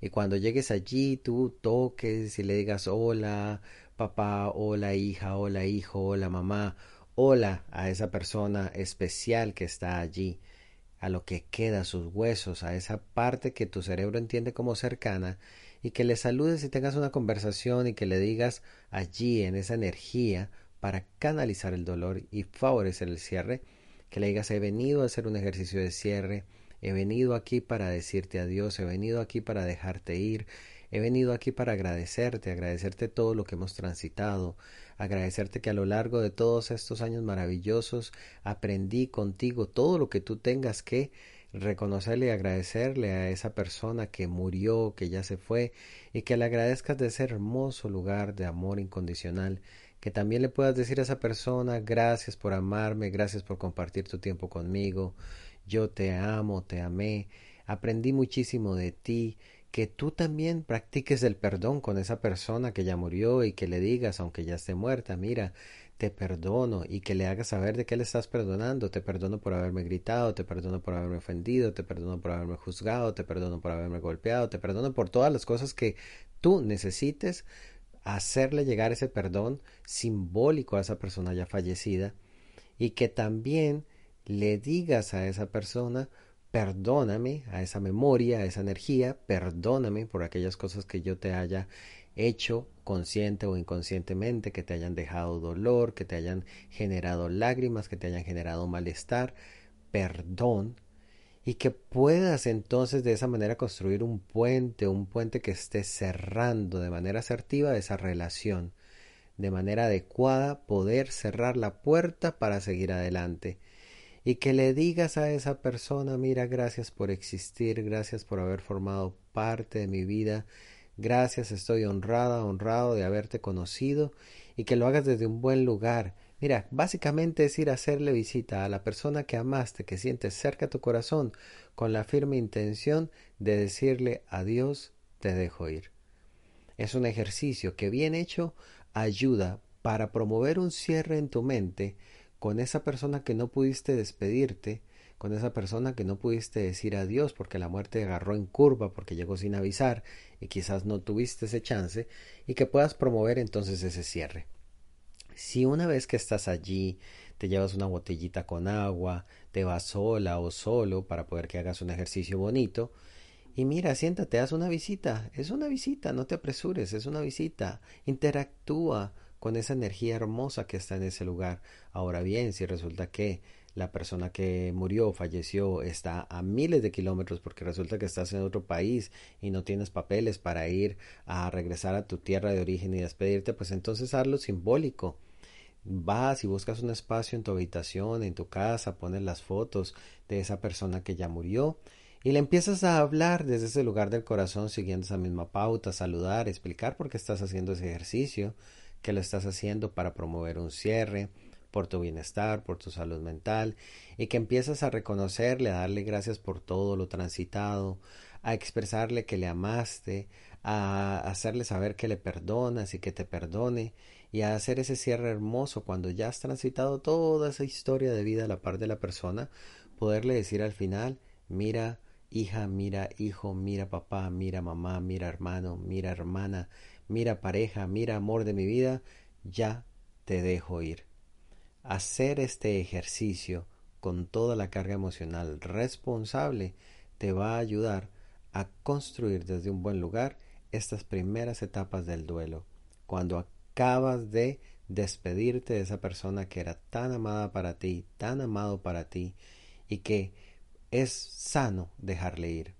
Y 0.00 0.10
cuando 0.10 0.36
llegues 0.36 0.70
allí, 0.70 1.16
tú 1.16 1.56
toques 1.60 2.38
y 2.38 2.42
le 2.42 2.54
digas 2.54 2.86
hola, 2.88 3.62
papá, 3.96 4.50
hola, 4.50 4.94
hija, 4.94 5.36
hola, 5.36 5.64
hijo, 5.66 6.02
hola, 6.02 6.28
mamá, 6.30 6.76
hola 7.18 7.64
a 7.70 7.88
esa 7.88 8.10
persona 8.10 8.70
especial 8.74 9.54
que 9.54 9.64
está 9.64 10.00
allí, 10.00 10.38
a 11.00 11.08
lo 11.08 11.24
que 11.24 11.44
queda, 11.50 11.84
sus 11.84 12.14
huesos, 12.14 12.62
a 12.62 12.76
esa 12.76 12.98
parte 12.98 13.54
que 13.54 13.64
tu 13.64 13.82
cerebro 13.82 14.18
entiende 14.18 14.52
como 14.52 14.74
cercana, 14.74 15.38
y 15.82 15.92
que 15.92 16.04
le 16.04 16.16
saludes 16.16 16.62
y 16.62 16.68
tengas 16.68 16.94
una 16.94 17.10
conversación 17.10 17.86
y 17.86 17.94
que 17.94 18.04
le 18.04 18.18
digas 18.18 18.62
allí 18.90 19.42
en 19.44 19.54
esa 19.54 19.74
energía 19.74 20.50
para 20.78 21.06
canalizar 21.18 21.72
el 21.72 21.86
dolor 21.86 22.22
y 22.30 22.42
favorecer 22.42 23.08
el 23.08 23.18
cierre, 23.18 23.62
que 24.10 24.20
le 24.20 24.28
digas 24.28 24.50
he 24.50 24.58
venido 24.58 25.02
a 25.02 25.06
hacer 25.06 25.26
un 25.26 25.36
ejercicio 25.36 25.80
de 25.80 25.92
cierre, 25.92 26.44
He 26.82 26.92
venido 26.92 27.34
aquí 27.34 27.60
para 27.60 27.88
decirte 27.88 28.38
adiós, 28.38 28.78
he 28.78 28.84
venido 28.84 29.20
aquí 29.20 29.40
para 29.40 29.64
dejarte 29.64 30.16
ir, 30.16 30.46
he 30.90 31.00
venido 31.00 31.32
aquí 31.32 31.52
para 31.52 31.72
agradecerte, 31.72 32.50
agradecerte 32.50 33.08
todo 33.08 33.34
lo 33.34 33.44
que 33.44 33.54
hemos 33.54 33.74
transitado, 33.74 34.56
agradecerte 34.98 35.60
que 35.60 35.70
a 35.70 35.74
lo 35.74 35.84
largo 35.84 36.20
de 36.20 36.30
todos 36.30 36.70
estos 36.70 37.02
años 37.02 37.22
maravillosos 37.22 38.12
aprendí 38.44 39.08
contigo 39.08 39.66
todo 39.66 39.98
lo 39.98 40.08
que 40.08 40.20
tú 40.20 40.36
tengas 40.36 40.82
que 40.82 41.10
reconocerle 41.52 42.26
y 42.26 42.30
agradecerle 42.30 43.12
a 43.12 43.30
esa 43.30 43.54
persona 43.54 44.08
que 44.08 44.26
murió, 44.28 44.94
que 44.96 45.08
ya 45.08 45.22
se 45.22 45.36
fue, 45.36 45.72
y 46.12 46.22
que 46.22 46.36
le 46.36 46.44
agradezcas 46.44 46.98
de 46.98 47.06
ese 47.06 47.24
hermoso 47.24 47.88
lugar 47.88 48.34
de 48.34 48.46
amor 48.46 48.80
incondicional, 48.80 49.60
que 50.00 50.10
también 50.10 50.42
le 50.42 50.48
puedas 50.48 50.74
decir 50.76 51.00
a 51.00 51.02
esa 51.02 51.18
persona 51.20 51.80
gracias 51.80 52.36
por 52.36 52.52
amarme, 52.52 53.10
gracias 53.10 53.42
por 53.42 53.58
compartir 53.58 54.06
tu 54.08 54.18
tiempo 54.18 54.48
conmigo, 54.48 55.14
yo 55.66 55.90
te 55.90 56.14
amo, 56.14 56.62
te 56.62 56.80
amé, 56.80 57.28
aprendí 57.66 58.12
muchísimo 58.12 58.76
de 58.76 58.92
ti, 58.92 59.38
que 59.76 59.86
tú 59.86 60.10
también 60.10 60.62
practiques 60.62 61.22
el 61.22 61.36
perdón 61.36 61.82
con 61.82 61.98
esa 61.98 62.22
persona 62.22 62.72
que 62.72 62.82
ya 62.82 62.96
murió 62.96 63.44
y 63.44 63.52
que 63.52 63.68
le 63.68 63.78
digas, 63.78 64.20
aunque 64.20 64.46
ya 64.46 64.54
esté 64.54 64.74
muerta, 64.74 65.18
mira, 65.18 65.52
te 65.98 66.08
perdono 66.10 66.84
y 66.88 67.02
que 67.02 67.14
le 67.14 67.26
hagas 67.26 67.48
saber 67.48 67.76
de 67.76 67.84
qué 67.84 67.98
le 67.98 68.02
estás 68.04 68.26
perdonando. 68.26 68.90
Te 68.90 69.02
perdono 69.02 69.38
por 69.38 69.52
haberme 69.52 69.84
gritado, 69.84 70.34
te 70.34 70.44
perdono 70.44 70.80
por 70.80 70.94
haberme 70.94 71.18
ofendido, 71.18 71.74
te 71.74 71.84
perdono 71.84 72.22
por 72.22 72.30
haberme 72.30 72.56
juzgado, 72.56 73.12
te 73.12 73.22
perdono 73.22 73.60
por 73.60 73.70
haberme 73.70 73.98
golpeado, 73.98 74.48
te 74.48 74.58
perdono 74.58 74.94
por 74.94 75.10
todas 75.10 75.30
las 75.30 75.44
cosas 75.44 75.74
que 75.74 75.96
tú 76.40 76.62
necesites 76.62 77.44
hacerle 78.02 78.64
llegar 78.64 78.92
ese 78.92 79.08
perdón 79.08 79.60
simbólico 79.84 80.78
a 80.78 80.80
esa 80.80 80.98
persona 80.98 81.34
ya 81.34 81.44
fallecida 81.44 82.14
y 82.78 82.92
que 82.92 83.10
también 83.10 83.84
le 84.24 84.56
digas 84.56 85.12
a 85.12 85.28
esa 85.28 85.50
persona, 85.50 86.08
perdóname, 86.56 87.42
a 87.52 87.60
esa 87.60 87.80
memoria, 87.80 88.38
a 88.38 88.44
esa 88.46 88.62
energía, 88.62 89.18
perdóname 89.26 90.06
por 90.06 90.22
aquellas 90.22 90.56
cosas 90.56 90.86
que 90.86 91.02
yo 91.02 91.18
te 91.18 91.34
haya 91.34 91.68
hecho 92.14 92.66
consciente 92.82 93.44
o 93.44 93.58
inconscientemente, 93.58 94.52
que 94.52 94.62
te 94.62 94.72
hayan 94.72 94.94
dejado 94.94 95.38
dolor, 95.38 95.92
que 95.92 96.06
te 96.06 96.16
hayan 96.16 96.46
generado 96.70 97.28
lágrimas, 97.28 97.90
que 97.90 97.98
te 97.98 98.06
hayan 98.06 98.24
generado 98.24 98.66
malestar, 98.68 99.34
perdón, 99.90 100.76
y 101.44 101.56
que 101.56 101.70
puedas 101.70 102.46
entonces 102.46 103.04
de 103.04 103.12
esa 103.12 103.26
manera 103.26 103.56
construir 103.56 104.02
un 104.02 104.18
puente, 104.18 104.88
un 104.88 105.04
puente 105.04 105.42
que 105.42 105.50
esté 105.50 105.84
cerrando 105.84 106.80
de 106.80 106.88
manera 106.88 107.20
asertiva 107.20 107.76
esa 107.76 107.98
relación, 107.98 108.72
de 109.36 109.50
manera 109.50 109.84
adecuada 109.84 110.62
poder 110.62 111.10
cerrar 111.10 111.58
la 111.58 111.82
puerta 111.82 112.38
para 112.38 112.62
seguir 112.62 112.92
adelante 112.92 113.58
y 114.26 114.34
que 114.34 114.52
le 114.52 114.74
digas 114.74 115.18
a 115.18 115.30
esa 115.30 115.62
persona, 115.62 116.18
mira, 116.18 116.46
gracias 116.46 116.90
por 116.90 117.12
existir, 117.12 117.84
gracias 117.84 118.24
por 118.24 118.40
haber 118.40 118.60
formado 118.60 119.16
parte 119.32 119.78
de 119.78 119.86
mi 119.86 120.04
vida, 120.04 120.46
gracias, 120.96 121.52
estoy 121.52 121.84
honrada, 121.84 122.44
honrado 122.44 122.96
de 122.96 123.04
haberte 123.04 123.40
conocido 123.40 124.10
y 124.56 124.64
que 124.64 124.74
lo 124.74 124.88
hagas 124.88 125.04
desde 125.04 125.28
un 125.28 125.40
buen 125.40 125.64
lugar. 125.64 126.16
Mira, 126.40 126.66
básicamente 126.72 127.44
es 127.44 127.56
ir 127.60 127.70
a 127.70 127.74
hacerle 127.74 128.10
visita 128.10 128.64
a 128.64 128.68
la 128.68 128.82
persona 128.82 129.22
que 129.22 129.36
amaste, 129.36 129.84
que 129.84 129.96
sientes 129.96 130.34
cerca 130.34 130.68
tu 130.68 130.80
corazón, 130.80 131.32
con 131.76 131.92
la 131.92 132.02
firme 132.02 132.36
intención 132.36 133.12
de 133.38 133.56
decirle 133.56 134.24
adiós, 134.26 134.92
te 135.20 135.34
dejo 135.34 135.68
ir. 135.68 135.92
Es 136.78 136.96
un 136.96 137.06
ejercicio 137.06 137.76
que 137.76 137.90
bien 137.90 138.16
hecho 138.16 138.54
ayuda 138.92 139.60
para 139.82 140.10
promover 140.10 140.58
un 140.58 140.72
cierre 140.72 141.16
en 141.16 141.28
tu 141.28 141.44
mente 141.44 141.94
con 142.46 142.60
esa 142.60 142.84
persona 142.84 143.24
que 143.24 143.34
no 143.34 143.48
pudiste 143.48 143.96
despedirte, 143.96 144.80
con 145.18 145.32
esa 145.32 145.52
persona 145.52 145.96
que 145.96 146.04
no 146.04 146.16
pudiste 146.16 146.60
decir 146.60 146.94
adiós 146.94 147.32
porque 147.32 147.58
la 147.58 147.68
muerte 147.68 148.04
agarró 148.04 148.36
en 148.36 148.46
curva, 148.46 148.94
porque 148.94 149.16
llegó 149.16 149.36
sin 149.36 149.56
avisar 149.56 150.04
y 150.40 150.46
quizás 150.46 150.84
no 150.84 151.00
tuviste 151.00 151.46
ese 151.46 151.60
chance, 151.60 152.06
y 152.46 152.54
que 152.54 152.66
puedas 152.66 152.94
promover 152.94 153.40
entonces 153.40 153.82
ese 153.82 154.04
cierre. 154.04 154.46
Si 155.34 155.64
una 155.64 155.88
vez 155.88 156.06
que 156.06 156.14
estás 156.14 156.46
allí 156.46 157.00
te 157.36 157.48
llevas 157.48 157.74
una 157.74 157.86
botellita 157.86 158.46
con 158.46 158.68
agua, 158.68 159.26
te 159.50 159.64
vas 159.64 159.82
sola 159.82 160.38
o 160.38 160.52
solo 160.52 161.04
para 161.04 161.26
poder 161.26 161.48
que 161.48 161.58
hagas 161.58 161.82
un 161.82 161.90
ejercicio 161.90 162.38
bonito, 162.38 162.92
y 163.56 163.64
mira, 163.64 163.92
siéntate, 163.96 164.38
haz 164.38 164.52
una 164.52 164.68
visita, 164.68 165.32
es 165.34 165.50
una 165.50 165.66
visita, 165.66 166.12
no 166.12 166.28
te 166.28 166.36
apresures, 166.36 166.92
es 166.92 167.06
una 167.06 167.22
visita, 167.22 167.80
interactúa, 168.04 169.14
con 169.38 169.56
esa 169.56 169.72
energía 169.72 170.16
hermosa 170.16 170.66
que 170.66 170.76
está 170.76 170.96
en 170.96 171.04
ese 171.04 171.24
lugar. 171.24 171.62
Ahora 171.92 172.22
bien, 172.22 172.52
si 172.52 172.66
resulta 172.66 173.10
que 173.10 173.40
la 173.74 173.92
persona 173.92 174.30
que 174.30 174.72
murió, 174.74 175.12
falleció, 175.12 175.82
está 175.82 176.26
a 176.30 176.42
miles 176.42 176.82
de 176.82 176.90
kilómetros 176.90 177.40
porque 177.40 177.64
resulta 177.64 177.98
que 177.98 178.06
estás 178.06 178.32
en 178.32 178.42
otro 178.42 178.64
país 178.64 179.12
y 179.40 179.50
no 179.50 179.64
tienes 179.64 179.90
papeles 179.90 180.38
para 180.38 180.68
ir 180.68 180.96
a 181.26 181.50
regresar 181.50 181.94
a 181.94 182.06
tu 182.06 182.16
tierra 182.16 182.52
de 182.52 182.60
origen 182.60 182.94
y 182.94 183.00
despedirte, 183.00 183.52
pues 183.52 183.70
entonces 183.70 184.14
hazlo 184.14 184.38
simbólico. 184.38 185.18
Vas 185.84 186.42
y 186.42 186.46
buscas 186.46 186.82
un 186.82 186.90
espacio 186.90 187.36
en 187.36 187.44
tu 187.44 187.52
habitación, 187.52 188.22
en 188.22 188.34
tu 188.34 188.48
casa, 188.48 188.96
pones 188.96 189.22
las 189.22 189.42
fotos 189.42 189.94
de 190.28 190.40
esa 190.40 190.60
persona 190.60 191.04
que 191.04 191.14
ya 191.14 191.28
murió 191.28 191.78
y 192.26 192.32
le 192.32 192.40
empiezas 192.40 192.82
a 192.82 192.98
hablar 192.98 193.44
desde 193.44 193.66
ese 193.66 193.84
lugar 193.84 194.10
del 194.10 194.24
corazón 194.24 194.68
siguiendo 194.68 195.04
esa 195.04 195.16
misma 195.16 195.52
pauta, 195.52 195.92
saludar, 195.92 196.48
explicar 196.48 196.96
por 196.96 197.08
qué 197.08 197.16
estás 197.16 197.40
haciendo 197.40 197.74
ese 197.74 197.88
ejercicio, 197.88 198.54
que 199.06 199.12
lo 199.12 199.20
estás 199.20 199.46
haciendo 199.46 199.92
para 199.94 200.14
promover 200.14 200.58
un 200.58 200.72
cierre, 200.72 201.28
por 201.70 201.86
tu 201.86 202.00
bienestar, 202.00 202.64
por 202.64 202.76
tu 202.76 202.90
salud 202.90 203.20
mental, 203.20 203.76
y 204.18 204.26
que 204.26 204.36
empiezas 204.36 204.82
a 204.82 204.90
reconocerle, 204.90 205.70
a 205.70 205.74
darle 205.74 206.02
gracias 206.02 206.40
por 206.40 206.58
todo 206.58 206.96
lo 206.96 207.06
transitado, 207.06 208.00
a 208.42 208.52
expresarle 208.52 209.24
que 209.24 209.36
le 209.36 209.46
amaste, 209.46 210.26
a 210.64 211.20
hacerle 211.20 211.62
saber 211.62 211.94
que 211.94 212.08
le 212.08 212.16
perdonas 212.16 212.94
y 212.94 212.98
que 212.98 213.12
te 213.12 213.24
perdone, 213.24 213.94
y 214.32 214.40
a 214.40 214.56
hacer 214.56 214.80
ese 214.80 214.96
cierre 214.96 215.30
hermoso 215.30 215.84
cuando 215.84 216.10
ya 216.10 216.26
has 216.26 216.40
transitado 216.40 216.98
toda 217.00 217.50
esa 217.50 217.62
historia 217.62 218.12
de 218.12 218.24
vida 218.24 218.46
a 218.46 218.48
la 218.48 218.60
par 218.60 218.78
de 218.78 218.88
la 218.88 218.98
persona, 218.98 219.50
poderle 220.00 220.34
decir 220.34 220.62
al 220.62 220.72
final, 220.72 221.20
mira, 221.48 222.00
hija, 222.28 222.66
mira, 222.66 223.08
hijo, 223.18 223.54
mira, 223.54 223.88
papá, 223.88 224.30
mira, 224.30 224.62
mamá, 224.62 224.98
mira, 224.98 225.28
hermano, 225.28 225.76
mira, 225.76 226.10
hermana, 226.10 226.68
mira, 227.08 227.40
pareja, 227.40 227.86
mira, 227.86 228.16
amor 228.16 228.44
de 228.44 228.52
mi 228.52 228.66
vida, 228.66 229.02
ya 229.44 229.84
te 230.24 230.42
dejo 230.42 230.82
ir. 230.82 231.04
Hacer 231.82 232.40
este 232.40 232.80
ejercicio 232.80 233.66
con 234.00 234.26
toda 234.26 234.56
la 234.56 234.70
carga 234.70 234.94
emocional 234.94 235.60
responsable 235.60 236.74
te 237.18 237.32
va 237.32 237.56
a 237.56 237.58
ayudar 237.58 238.08
a 238.52 238.68
construir 238.82 239.44
desde 239.44 239.70
un 239.70 239.82
buen 239.82 240.00
lugar 240.00 240.38
estas 240.72 241.04
primeras 241.04 241.62
etapas 241.62 242.06
del 242.06 242.26
duelo. 242.26 242.64
Cuando 243.06 243.38
acabas 243.38 244.30
de 244.30 244.60
despedirte 244.88 245.74
de 245.74 245.80
esa 245.80 246.00
persona 246.00 246.48
que 246.48 246.60
era 246.60 246.74
tan 246.90 247.12
amada 247.12 247.52
para 247.52 247.78
ti, 247.78 248.04
tan 248.16 248.40
amado 248.40 248.82
para 248.82 249.08
ti, 249.08 249.34
y 249.88 249.98
que 249.98 250.32
es 250.90 251.12
sano 251.12 251.90
dejarle 251.98 252.50
ir. 252.50 252.74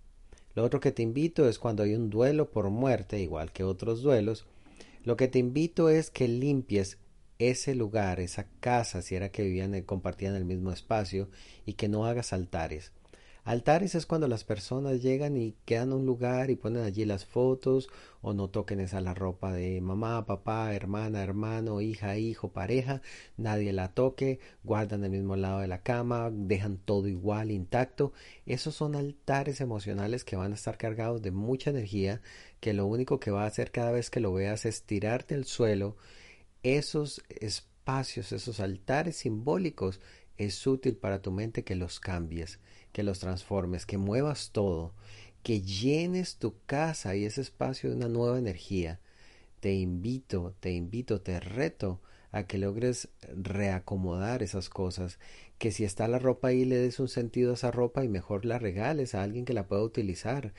Lo 0.56 0.64
otro 0.64 0.80
que 0.80 0.90
te 0.90 1.02
invito 1.02 1.46
es 1.48 1.58
cuando 1.58 1.82
hay 1.82 1.94
un 1.94 2.08
duelo 2.08 2.50
por 2.50 2.70
muerte, 2.70 3.20
igual 3.20 3.52
que 3.52 3.62
otros 3.62 4.00
duelos, 4.00 4.46
lo 5.04 5.16
que 5.16 5.28
te 5.28 5.38
invito 5.38 5.90
es 5.90 6.10
que 6.10 6.28
limpies 6.28 6.96
ese 7.38 7.74
lugar, 7.74 8.20
esa 8.20 8.46
casa, 8.60 9.02
si 9.02 9.14
era 9.14 9.28
que 9.28 9.42
vivían, 9.42 9.78
compartían 9.82 10.34
el 10.34 10.46
mismo 10.46 10.72
espacio, 10.72 11.28
y 11.66 11.74
que 11.74 11.88
no 11.88 12.06
hagas 12.06 12.32
altares. 12.32 12.90
Altares 13.46 13.94
es 13.94 14.06
cuando 14.06 14.26
las 14.26 14.42
personas 14.42 15.02
llegan 15.02 15.36
y 15.36 15.54
quedan 15.64 15.90
en 15.90 15.98
un 15.98 16.06
lugar 16.06 16.50
y 16.50 16.56
ponen 16.56 16.82
allí 16.82 17.04
las 17.04 17.26
fotos 17.26 17.88
o 18.20 18.34
no 18.34 18.50
toquen 18.50 18.80
esa 18.80 19.00
la 19.00 19.14
ropa 19.14 19.52
de 19.52 19.80
mamá, 19.80 20.26
papá, 20.26 20.74
hermana, 20.74 21.22
hermano, 21.22 21.80
hija, 21.80 22.18
hijo, 22.18 22.52
pareja, 22.52 23.02
nadie 23.36 23.72
la 23.72 23.94
toque, 23.94 24.40
guardan 24.64 25.04
el 25.04 25.12
mismo 25.12 25.36
lado 25.36 25.60
de 25.60 25.68
la 25.68 25.84
cama, 25.84 26.28
dejan 26.32 26.78
todo 26.78 27.06
igual, 27.06 27.52
intacto. 27.52 28.12
Esos 28.46 28.74
son 28.74 28.96
altares 28.96 29.60
emocionales 29.60 30.24
que 30.24 30.34
van 30.34 30.50
a 30.50 30.56
estar 30.56 30.76
cargados 30.76 31.22
de 31.22 31.30
mucha 31.30 31.70
energía, 31.70 32.22
que 32.58 32.72
lo 32.72 32.86
único 32.86 33.20
que 33.20 33.30
va 33.30 33.44
a 33.44 33.46
hacer 33.46 33.70
cada 33.70 33.92
vez 33.92 34.10
que 34.10 34.18
lo 34.18 34.32
veas 34.32 34.66
es 34.66 34.82
tirarte 34.82 35.36
al 35.36 35.44
suelo. 35.44 35.96
Esos 36.64 37.22
espacios, 37.28 38.32
esos 38.32 38.58
altares 38.58 39.18
simbólicos, 39.18 40.00
es 40.36 40.66
útil 40.66 40.96
para 40.96 41.22
tu 41.22 41.30
mente 41.30 41.62
que 41.62 41.76
los 41.76 42.00
cambies 42.00 42.58
que 42.96 43.02
los 43.02 43.18
transformes, 43.18 43.84
que 43.84 43.98
muevas 43.98 44.52
todo, 44.52 44.94
que 45.42 45.60
llenes 45.60 46.36
tu 46.36 46.54
casa 46.64 47.14
y 47.14 47.26
ese 47.26 47.42
espacio 47.42 47.90
de 47.90 47.96
una 47.96 48.08
nueva 48.08 48.38
energía. 48.38 49.00
Te 49.60 49.74
invito, 49.74 50.54
te 50.60 50.72
invito, 50.72 51.20
te 51.20 51.38
reto 51.38 52.00
a 52.32 52.44
que 52.44 52.56
logres 52.56 53.10
reacomodar 53.34 54.42
esas 54.42 54.70
cosas, 54.70 55.18
que 55.58 55.72
si 55.72 55.84
está 55.84 56.08
la 56.08 56.18
ropa 56.18 56.48
ahí 56.48 56.64
le 56.64 56.76
des 56.76 56.98
un 56.98 57.08
sentido 57.08 57.50
a 57.50 57.54
esa 57.56 57.70
ropa 57.70 58.02
y 58.02 58.08
mejor 58.08 58.46
la 58.46 58.58
regales 58.58 59.14
a 59.14 59.22
alguien 59.22 59.44
que 59.44 59.52
la 59.52 59.66
pueda 59.66 59.82
utilizar, 59.82 60.54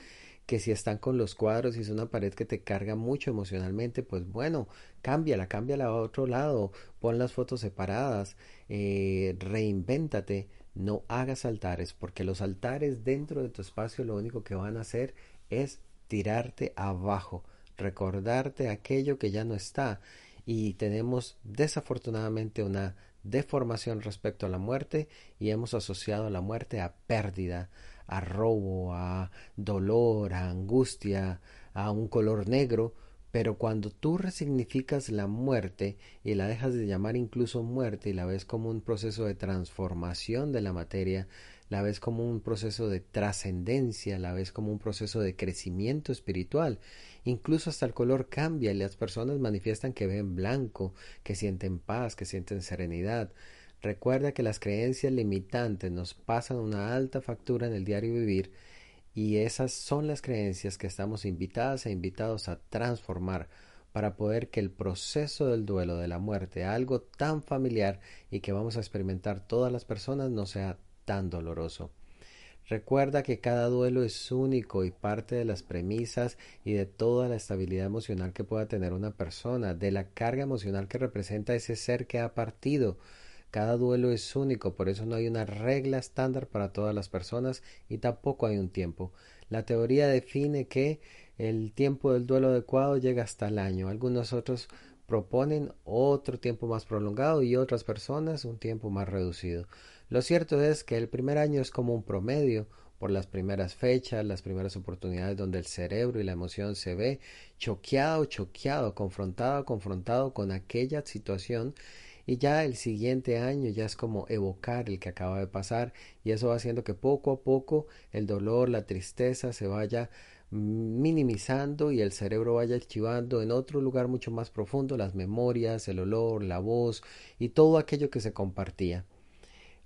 que 0.46 0.60
si 0.60 0.70
están 0.70 0.98
con 0.98 1.18
los 1.18 1.34
cuadros 1.34 1.76
y 1.76 1.80
es 1.80 1.88
una 1.88 2.06
pared 2.06 2.32
que 2.32 2.44
te 2.44 2.60
carga 2.60 2.94
mucho 2.94 3.32
emocionalmente, 3.32 4.04
pues 4.04 4.30
bueno, 4.30 4.68
cámbiala, 5.02 5.48
cámbiala 5.48 5.86
a 5.86 5.92
otro 5.92 6.28
lado, 6.28 6.70
pon 7.00 7.18
las 7.18 7.32
fotos 7.32 7.60
separadas, 7.60 8.36
eh, 8.68 9.34
reinvéntate, 9.40 10.48
no 10.78 11.02
hagas 11.08 11.44
altares, 11.44 11.92
porque 11.92 12.22
los 12.22 12.40
altares 12.40 13.04
dentro 13.04 13.42
de 13.42 13.48
tu 13.48 13.62
espacio 13.62 14.04
lo 14.04 14.14
único 14.14 14.44
que 14.44 14.54
van 14.54 14.76
a 14.76 14.82
hacer 14.82 15.12
es 15.50 15.80
tirarte 16.06 16.72
abajo, 16.76 17.44
recordarte 17.76 18.68
aquello 18.68 19.18
que 19.18 19.32
ya 19.32 19.44
no 19.44 19.54
está. 19.54 20.00
Y 20.46 20.74
tenemos 20.74 21.36
desafortunadamente 21.42 22.62
una 22.62 22.94
deformación 23.24 24.00
respecto 24.02 24.46
a 24.46 24.48
la 24.48 24.58
muerte 24.58 25.08
y 25.40 25.50
hemos 25.50 25.74
asociado 25.74 26.30
la 26.30 26.40
muerte 26.40 26.80
a 26.80 26.94
pérdida, 26.94 27.70
a 28.06 28.20
robo, 28.20 28.94
a 28.94 29.32
dolor, 29.56 30.32
a 30.32 30.48
angustia, 30.48 31.40
a 31.74 31.90
un 31.90 32.06
color 32.06 32.48
negro, 32.48 32.94
pero 33.30 33.58
cuando 33.58 33.90
tú 33.90 34.16
resignificas 34.16 35.10
la 35.10 35.26
muerte 35.26 35.96
y 36.24 36.34
la 36.34 36.48
dejas 36.48 36.74
de 36.74 36.86
llamar 36.86 37.16
incluso 37.16 37.62
muerte 37.62 38.10
y 38.10 38.12
la 38.14 38.24
ves 38.24 38.44
como 38.44 38.70
un 38.70 38.80
proceso 38.80 39.24
de 39.26 39.34
transformación 39.34 40.50
de 40.52 40.62
la 40.62 40.72
materia, 40.72 41.28
la 41.68 41.82
ves 41.82 42.00
como 42.00 42.28
un 42.28 42.40
proceso 42.40 42.88
de 42.88 43.00
trascendencia, 43.00 44.18
la 44.18 44.32
ves 44.32 44.52
como 44.52 44.72
un 44.72 44.78
proceso 44.78 45.20
de 45.20 45.36
crecimiento 45.36 46.12
espiritual. 46.12 46.78
Incluso 47.24 47.68
hasta 47.68 47.84
el 47.84 47.92
color 47.92 48.28
cambia 48.30 48.72
y 48.72 48.74
las 48.74 48.96
personas 48.96 49.38
manifiestan 49.38 49.92
que 49.92 50.06
ven 50.06 50.34
blanco, 50.34 50.94
que 51.22 51.34
sienten 51.34 51.78
paz, 51.78 52.16
que 52.16 52.24
sienten 52.24 52.62
serenidad. 52.62 53.30
Recuerda 53.82 54.32
que 54.32 54.42
las 54.42 54.58
creencias 54.58 55.12
limitantes 55.12 55.92
nos 55.92 56.14
pasan 56.14 56.56
una 56.56 56.96
alta 56.96 57.20
factura 57.20 57.66
en 57.66 57.74
el 57.74 57.84
diario 57.84 58.14
vivir 58.14 58.50
y 59.18 59.38
esas 59.38 59.72
son 59.72 60.06
las 60.06 60.22
creencias 60.22 60.78
que 60.78 60.86
estamos 60.86 61.24
invitadas 61.24 61.86
e 61.86 61.90
invitados 61.90 62.48
a 62.48 62.60
transformar 62.60 63.48
para 63.90 64.14
poder 64.14 64.48
que 64.48 64.60
el 64.60 64.70
proceso 64.70 65.48
del 65.48 65.66
duelo 65.66 65.96
de 65.96 66.06
la 66.06 66.20
muerte, 66.20 66.62
algo 66.62 67.00
tan 67.00 67.42
familiar 67.42 67.98
y 68.30 68.38
que 68.38 68.52
vamos 68.52 68.76
a 68.76 68.78
experimentar 68.78 69.44
todas 69.44 69.72
las 69.72 69.84
personas, 69.84 70.30
no 70.30 70.46
sea 70.46 70.78
tan 71.04 71.30
doloroso. 71.30 71.90
Recuerda 72.68 73.24
que 73.24 73.40
cada 73.40 73.66
duelo 73.66 74.04
es 74.04 74.30
único 74.30 74.84
y 74.84 74.92
parte 74.92 75.34
de 75.34 75.44
las 75.44 75.64
premisas 75.64 76.38
y 76.64 76.74
de 76.74 76.86
toda 76.86 77.28
la 77.28 77.34
estabilidad 77.34 77.86
emocional 77.86 78.32
que 78.32 78.44
pueda 78.44 78.68
tener 78.68 78.92
una 78.92 79.16
persona, 79.16 79.74
de 79.74 79.90
la 79.90 80.10
carga 80.10 80.44
emocional 80.44 80.86
que 80.86 80.98
representa 80.98 81.56
ese 81.56 81.74
ser 81.74 82.06
que 82.06 82.20
ha 82.20 82.34
partido, 82.34 82.98
cada 83.50 83.76
duelo 83.76 84.12
es 84.12 84.36
único, 84.36 84.74
por 84.74 84.88
eso 84.88 85.06
no 85.06 85.14
hay 85.14 85.26
una 85.26 85.44
regla 85.44 85.98
estándar 85.98 86.46
para 86.48 86.72
todas 86.72 86.94
las 86.94 87.08
personas 87.08 87.62
y 87.88 87.98
tampoco 87.98 88.46
hay 88.46 88.58
un 88.58 88.68
tiempo. 88.68 89.12
La 89.48 89.64
teoría 89.64 90.08
define 90.08 90.66
que 90.66 91.00
el 91.38 91.72
tiempo 91.72 92.12
del 92.12 92.26
duelo 92.26 92.48
adecuado 92.48 92.98
llega 92.98 93.22
hasta 93.22 93.48
el 93.48 93.58
año. 93.58 93.88
Algunos 93.88 94.32
otros 94.32 94.68
proponen 95.06 95.72
otro 95.84 96.38
tiempo 96.38 96.66
más 96.66 96.84
prolongado 96.84 97.42
y 97.42 97.56
otras 97.56 97.84
personas 97.84 98.44
un 98.44 98.58
tiempo 98.58 98.90
más 98.90 99.08
reducido. 99.08 99.66
Lo 100.10 100.20
cierto 100.20 100.62
es 100.62 100.84
que 100.84 100.98
el 100.98 101.08
primer 101.08 101.38
año 101.38 101.62
es 101.62 101.70
como 101.70 101.94
un 101.94 102.02
promedio 102.02 102.66
por 102.98 103.10
las 103.10 103.26
primeras 103.26 103.74
fechas, 103.74 104.24
las 104.24 104.42
primeras 104.42 104.76
oportunidades 104.76 105.36
donde 105.36 105.58
el 105.58 105.66
cerebro 105.66 106.20
y 106.20 106.24
la 106.24 106.32
emoción 106.32 106.74
se 106.74 106.94
ve 106.94 107.20
choqueado, 107.56 108.24
choqueado, 108.24 108.94
confrontado, 108.94 109.64
confrontado 109.64 110.34
con 110.34 110.50
aquella 110.50 111.02
situación 111.06 111.74
y 112.28 112.36
ya 112.36 112.62
el 112.62 112.76
siguiente 112.76 113.38
año 113.38 113.70
ya 113.70 113.86
es 113.86 113.96
como 113.96 114.26
evocar 114.28 114.90
el 114.90 114.98
que 115.00 115.08
acaba 115.08 115.38
de 115.40 115.46
pasar 115.46 115.94
y 116.24 116.32
eso 116.32 116.48
va 116.48 116.56
haciendo 116.56 116.84
que 116.84 116.92
poco 116.92 117.32
a 117.32 117.40
poco 117.40 117.86
el 118.12 118.26
dolor, 118.26 118.68
la 118.68 118.84
tristeza 118.84 119.54
se 119.54 119.66
vaya 119.66 120.10
minimizando 120.50 121.90
y 121.90 122.02
el 122.02 122.12
cerebro 122.12 122.56
vaya 122.56 122.76
archivando 122.76 123.40
en 123.40 123.50
otro 123.50 123.80
lugar 123.80 124.08
mucho 124.08 124.30
más 124.30 124.50
profundo 124.50 124.98
las 124.98 125.14
memorias, 125.14 125.88
el 125.88 126.00
olor, 126.00 126.44
la 126.44 126.58
voz 126.58 127.02
y 127.38 127.48
todo 127.48 127.78
aquello 127.78 128.10
que 128.10 128.20
se 128.20 128.34
compartía. 128.34 129.06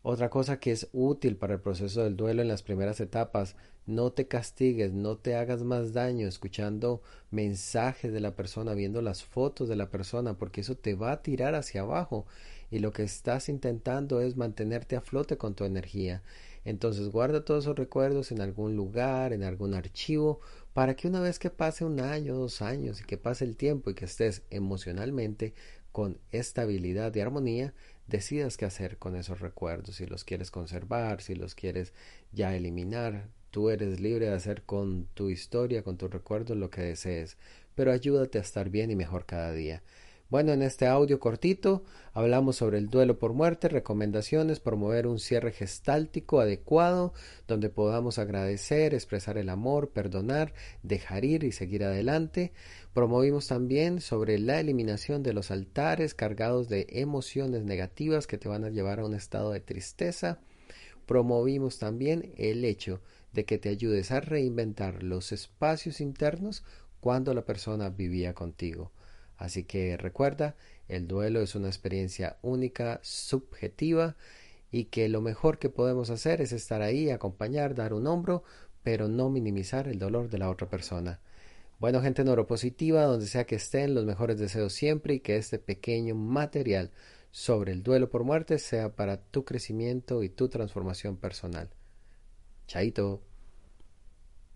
Otra 0.04 0.30
cosa 0.30 0.58
que 0.58 0.72
es 0.72 0.88
útil 0.92 1.36
para 1.36 1.54
el 1.54 1.60
proceso 1.60 2.02
del 2.02 2.16
duelo 2.16 2.42
en 2.42 2.48
las 2.48 2.64
primeras 2.64 3.00
etapas, 3.00 3.54
no 3.86 4.10
te 4.12 4.26
castigues, 4.26 4.92
no 4.92 5.16
te 5.16 5.36
hagas 5.36 5.62
más 5.62 5.92
daño 5.92 6.26
escuchando 6.26 7.02
mensajes 7.30 8.12
de 8.12 8.18
la 8.18 8.34
persona, 8.34 8.74
viendo 8.74 9.00
las 9.00 9.22
fotos 9.22 9.68
de 9.68 9.76
la 9.76 9.90
persona, 9.90 10.34
porque 10.34 10.62
eso 10.62 10.76
te 10.76 10.94
va 10.94 11.12
a 11.12 11.22
tirar 11.22 11.54
hacia 11.54 11.82
abajo 11.82 12.26
y 12.70 12.80
lo 12.80 12.92
que 12.92 13.04
estás 13.04 13.48
intentando 13.48 14.20
es 14.20 14.36
mantenerte 14.36 14.96
a 14.96 15.02
flote 15.02 15.36
con 15.36 15.54
tu 15.54 15.64
energía. 15.64 16.22
Entonces 16.64 17.08
guarda 17.08 17.44
todos 17.44 17.64
esos 17.64 17.76
recuerdos 17.76 18.32
en 18.32 18.40
algún 18.40 18.74
lugar, 18.76 19.32
en 19.32 19.44
algún 19.44 19.74
archivo, 19.74 20.40
para 20.72 20.94
que 20.96 21.06
una 21.06 21.20
vez 21.20 21.38
que 21.38 21.50
pase 21.50 21.84
un 21.84 22.00
año, 22.00 22.34
dos 22.34 22.60
años 22.60 23.00
y 23.00 23.04
que 23.04 23.18
pase 23.18 23.44
el 23.44 23.56
tiempo 23.56 23.90
y 23.90 23.94
que 23.94 24.06
estés 24.06 24.42
emocionalmente 24.50 25.54
con 25.92 26.18
estabilidad 26.30 27.14
y 27.14 27.20
armonía, 27.20 27.74
decidas 28.12 28.58
qué 28.58 28.66
hacer 28.66 28.98
con 28.98 29.16
esos 29.16 29.40
recuerdos, 29.40 29.96
si 29.96 30.06
los 30.06 30.22
quieres 30.22 30.50
conservar, 30.50 31.22
si 31.22 31.34
los 31.34 31.54
quieres 31.54 31.94
ya 32.30 32.54
eliminar. 32.54 33.28
Tú 33.50 33.70
eres 33.70 34.00
libre 34.00 34.26
de 34.26 34.34
hacer 34.34 34.62
con 34.64 35.06
tu 35.14 35.30
historia, 35.30 35.82
con 35.82 35.96
tus 35.96 36.10
recuerdos 36.10 36.56
lo 36.56 36.70
que 36.70 36.82
desees, 36.82 37.38
pero 37.74 37.90
ayúdate 37.90 38.38
a 38.38 38.42
estar 38.42 38.68
bien 38.68 38.90
y 38.90 38.96
mejor 38.96 39.24
cada 39.24 39.52
día. 39.52 39.82
Bueno, 40.32 40.54
en 40.54 40.62
este 40.62 40.86
audio 40.86 41.20
cortito 41.20 41.84
hablamos 42.14 42.56
sobre 42.56 42.78
el 42.78 42.88
duelo 42.88 43.18
por 43.18 43.34
muerte, 43.34 43.68
recomendaciones, 43.68 44.60
promover 44.60 45.06
un 45.06 45.18
cierre 45.18 45.52
gestáltico 45.52 46.40
adecuado, 46.40 47.12
donde 47.46 47.68
podamos 47.68 48.18
agradecer, 48.18 48.94
expresar 48.94 49.36
el 49.36 49.50
amor, 49.50 49.90
perdonar, 49.90 50.54
dejar 50.82 51.26
ir 51.26 51.44
y 51.44 51.52
seguir 51.52 51.84
adelante. 51.84 52.54
Promovimos 52.94 53.46
también 53.46 54.00
sobre 54.00 54.38
la 54.38 54.58
eliminación 54.58 55.22
de 55.22 55.34
los 55.34 55.50
altares 55.50 56.14
cargados 56.14 56.70
de 56.70 56.86
emociones 56.88 57.64
negativas 57.64 58.26
que 58.26 58.38
te 58.38 58.48
van 58.48 58.64
a 58.64 58.70
llevar 58.70 59.00
a 59.00 59.04
un 59.04 59.12
estado 59.12 59.50
de 59.50 59.60
tristeza. 59.60 60.40
Promovimos 61.04 61.78
también 61.78 62.32
el 62.38 62.64
hecho 62.64 63.02
de 63.34 63.44
que 63.44 63.58
te 63.58 63.68
ayudes 63.68 64.10
a 64.12 64.20
reinventar 64.20 65.02
los 65.02 65.30
espacios 65.30 66.00
internos 66.00 66.64
cuando 67.00 67.34
la 67.34 67.44
persona 67.44 67.90
vivía 67.90 68.32
contigo. 68.32 68.92
Así 69.42 69.64
que 69.64 69.96
recuerda, 69.96 70.54
el 70.86 71.08
duelo 71.08 71.40
es 71.40 71.56
una 71.56 71.66
experiencia 71.66 72.36
única, 72.42 73.00
subjetiva, 73.02 74.14
y 74.70 74.84
que 74.84 75.08
lo 75.08 75.20
mejor 75.20 75.58
que 75.58 75.68
podemos 75.68 76.10
hacer 76.10 76.40
es 76.40 76.52
estar 76.52 76.80
ahí, 76.80 77.10
acompañar, 77.10 77.74
dar 77.74 77.92
un 77.92 78.06
hombro, 78.06 78.44
pero 78.84 79.08
no 79.08 79.30
minimizar 79.30 79.88
el 79.88 79.98
dolor 79.98 80.30
de 80.30 80.38
la 80.38 80.48
otra 80.48 80.70
persona. 80.70 81.18
Bueno, 81.80 82.00
gente 82.00 82.22
neuropositiva, 82.22 83.02
donde 83.02 83.26
sea 83.26 83.44
que 83.44 83.56
estén, 83.56 83.96
los 83.96 84.04
mejores 84.04 84.38
deseos 84.38 84.74
siempre 84.74 85.14
y 85.14 85.20
que 85.20 85.36
este 85.36 85.58
pequeño 85.58 86.14
material 86.14 86.92
sobre 87.32 87.72
el 87.72 87.82
duelo 87.82 88.10
por 88.10 88.22
muerte 88.22 88.60
sea 88.60 88.94
para 88.94 89.16
tu 89.16 89.44
crecimiento 89.44 90.22
y 90.22 90.28
tu 90.28 90.48
transformación 90.50 91.16
personal. 91.16 91.68
Chaito. 92.68 93.31